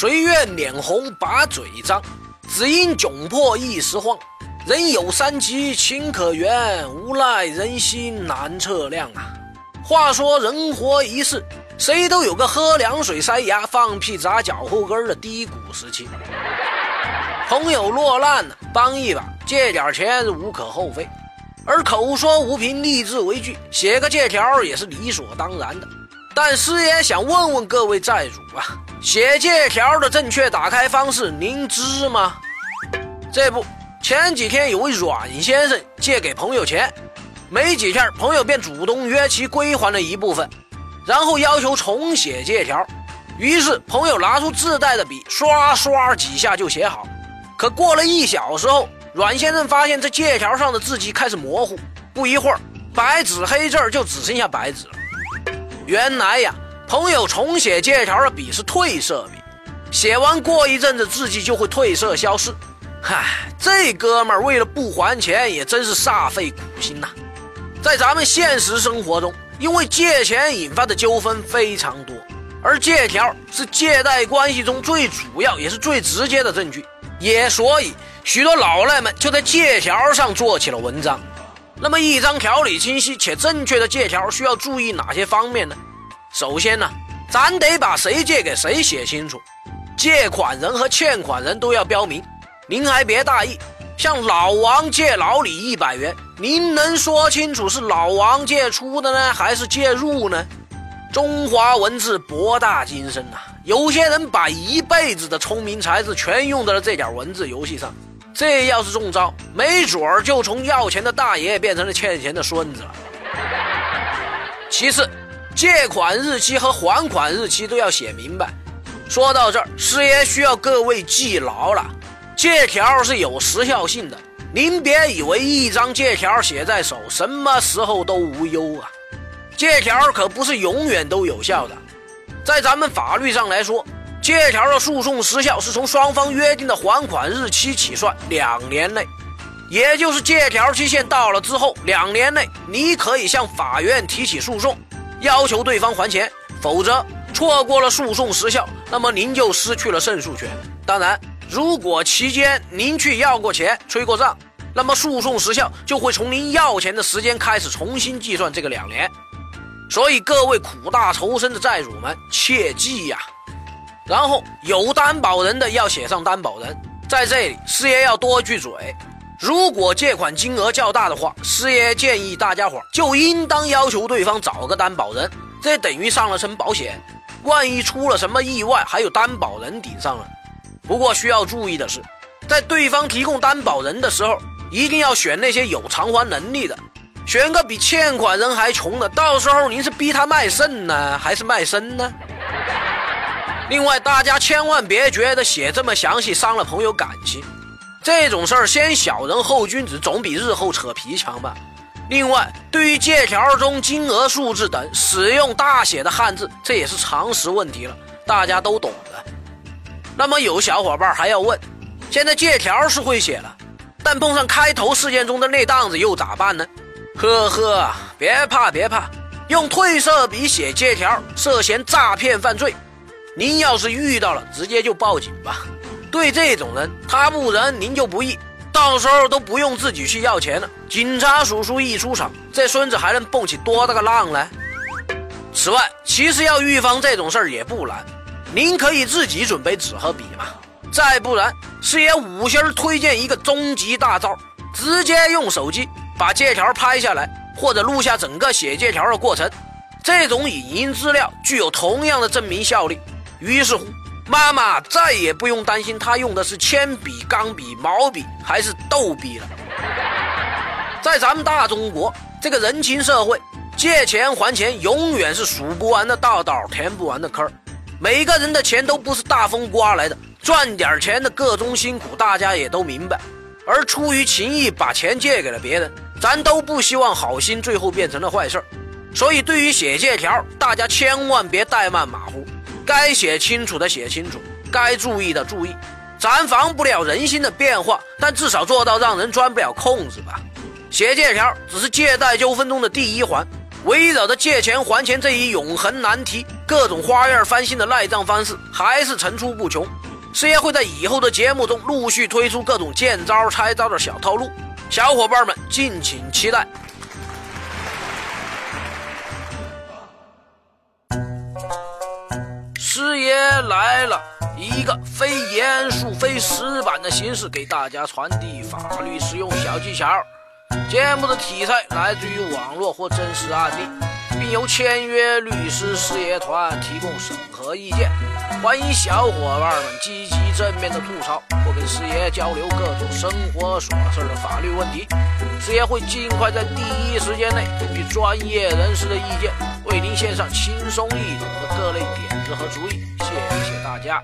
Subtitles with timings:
[0.00, 2.00] 谁愿脸红把嘴张？
[2.48, 4.16] 只因窘迫一时慌。
[4.64, 9.34] 人有三急情可原，无奈人心难测量啊。
[9.82, 11.44] 话说人活一世，
[11.78, 16.08] 谁都有个喝凉水塞牙、放屁砸脚后跟的低谷时期。
[17.48, 21.08] 朋友落难了，帮一把，借点钱无可厚非。
[21.66, 25.88] 而口说无凭，立志为据，写个借条也是理所当然的。
[26.40, 28.62] 但师爷想问问各位债主啊，
[29.02, 32.36] 写借条的正确打开方式您知吗？
[33.32, 33.66] 这不，
[34.00, 36.94] 前几天有位阮先生借给朋友钱，
[37.50, 40.48] 没几天朋友便主动约其归还了一部分，
[41.04, 42.86] 然后要求重写借条。
[43.36, 47.04] 于是朋友拿出自带的笔，刷刷几下就写好。
[47.58, 51.76] 可过了一小时后，阮先生发现这借条上的字迹开始模糊，
[52.14, 52.60] 不一会儿，
[52.94, 54.92] 白纸黑字就只剩下白纸了。
[55.88, 56.54] 原来呀，
[56.86, 59.38] 朋友重写借条的笔是褪色笔，
[59.90, 62.52] 写完过一阵子字迹就会褪色消失。
[63.02, 67.08] 嗨，这哥们儿为了不还钱也真是煞费苦心呐。
[67.82, 72.14] 在咱们现实生活中，因为借钱引发的纠纷非常多，
[72.62, 76.84] 而借条是借贷关系中最主要也是最直接的证据，
[77.18, 81.18] 也所以许多老赖们就在借条上做起了文章。
[81.80, 85.76] 那么，一张条理清晰且正确的借条需要注意哪些方面呢？
[86.32, 86.90] 首先呢，
[87.30, 89.40] 咱得把谁借给谁写清楚，
[89.96, 92.22] 借款人和欠款人都要标明。
[92.66, 93.56] 您还别大意，
[93.96, 100.44] 向老王借老李一百元，您能说清楚是老王借出的呢，还是借入呢？
[101.12, 107.94] 中华文字博大精深呐，有些人把一辈子的聪明才智全用在了这点文字游戏上。
[108.38, 112.94] 这要是中招，没准儿就从要钱的大爷变成了欠钱的孙子了。
[114.70, 115.10] 其次，
[115.56, 118.48] 借款日期和还款日期都要写明白。
[119.08, 121.84] 说到这儿，师爷需要各位记牢了：
[122.36, 124.16] 借条是有时效性的，
[124.54, 128.88] 您别以为一张借条写在手，什么时候都无忧啊。
[129.56, 131.76] 借条可不是永远都有效的，
[132.44, 133.84] 在咱们法律上来说。
[134.20, 139.06] 借条的诉讼时效是从双方约定的还款日期起算，两年内，
[139.70, 144.76] 也就是借条期限到了之后，两年内你可以向法院提起诉讼，
[145.20, 146.30] 要求对方还钱，
[146.60, 150.48] 否则错过了诉讼时效，那么您就失去了胜诉权。
[150.84, 151.18] 当然，
[151.48, 154.36] 如果期间您去要过钱、催过账，
[154.74, 159.10] 那么诉讼时效就会从您要钱的时间开始重新计算这个两年。
[159.90, 163.18] 所以各位苦大仇深的债主们，切记呀！
[164.08, 166.74] 然后有担保人的要写上担保人，
[167.08, 168.72] 在这里师爷要多句嘴，
[169.38, 175.30] 如果借款金额较大的话，师爷建议大家伙就应当要求对方找个担保人，
[175.62, 176.98] 这等于上了层保险，
[177.42, 180.26] 万一出了什么意外，还有担保人顶上了。
[180.82, 182.02] 不过需要注意的是，
[182.48, 184.38] 在对方提供担保人的时候，
[184.70, 186.78] 一定要选那些有偿还能力的，
[187.26, 192.10] 选个比欠款人还穷的，到时候您是逼他卖肾呢，还是卖身呢？
[193.68, 197.42] 另外，大家千万别觉得写这么详细伤了朋友感情，
[198.02, 201.54] 这种事儿先小人后君子，总比日后扯皮强吧。
[202.08, 207.94] 另外，对于借条中金额数字等使用大写的汉字，这也是常识问题了，
[208.26, 209.22] 大家都懂的。
[210.16, 211.58] 那么有小伙伴还要问，
[212.10, 213.54] 现在借条是会写了，
[214.02, 216.66] 但碰上开头事件中的那档子又咋办呢？
[217.16, 219.10] 呵呵，别怕别怕，
[219.48, 222.74] 用褪色笔写借条涉嫌诈骗犯罪。
[223.38, 225.64] 您要是遇到了，直接就报警吧。
[226.10, 228.36] 对这种人，他不仁，您就不义，
[228.72, 230.68] 到时候都不用自己去要钱了。
[230.88, 234.50] 警察叔叔一出场，这孙子还能蹦起多大个浪来？
[235.54, 238.04] 此外，其实要预防这种事儿也不难，
[238.52, 240.46] 您可以自己准备纸和笔嘛。
[240.90, 244.36] 再不然，师爷五星推荐一个终极大招，
[244.74, 245.88] 直接用手机
[246.18, 249.48] 把借条拍下来，或者录下整个写借条的过程。
[250.02, 252.98] 这种影音资料具有同样的证明效力。
[253.40, 253.86] 于是乎，
[254.26, 259.48] 妈妈再也不用担心他用的是铅笔、钢笔、毛笔还是豆笔了。
[261.00, 262.12] 在咱们大中国
[262.42, 263.40] 这个人情社会，
[263.76, 267.48] 借钱还钱永远是数不完的道道，填不完的坑。
[268.00, 273.20] 每个人的钱都不是大风刮来的，赚点钱的个中辛苦，大家也都明白。
[273.66, 278.62] 而出于情义把钱借给了别人，咱都不希望好心最后变成了坏事
[279.14, 282.46] 所以，对于写借条，大家千万别怠慢马虎。
[282.88, 284.40] 该写清楚的写清楚，
[284.72, 285.76] 该注意的注意。
[286.18, 290.40] 咱防不了人心的变化，但至少做到让人钻不了空子吧。
[290.88, 293.46] 写借条只是借贷纠纷中的第一环，
[293.84, 299.86] 围绕着借钱还钱这一永恒难题，各种花样翻新的赖账方式还是层出不穷。
[300.32, 304.50] 事业会在以后的节目中陆续推出各种见招拆招的小套路，
[304.88, 306.66] 小伙伴们敬请期待。
[313.18, 314.22] 师爷来了，
[314.56, 320.08] 一个非严肃、非死板的形式给大家传递法律实用小技巧。
[320.88, 323.88] 节目的题材来自于网络或真实案例，
[324.38, 328.08] 并由签约律师事业团提供审核意见。
[328.62, 335.08] 欢迎小伙伴们积极正面的吐槽或跟师爷交流各种生活琐事的法律问题，
[335.60, 336.82] 师爷会尽快在第
[337.12, 339.52] 一时间内根据专业人士的意见，
[339.90, 343.00] 为您献上轻松易懂的各类点子和主意。
[343.20, 344.22] 谢谢大家。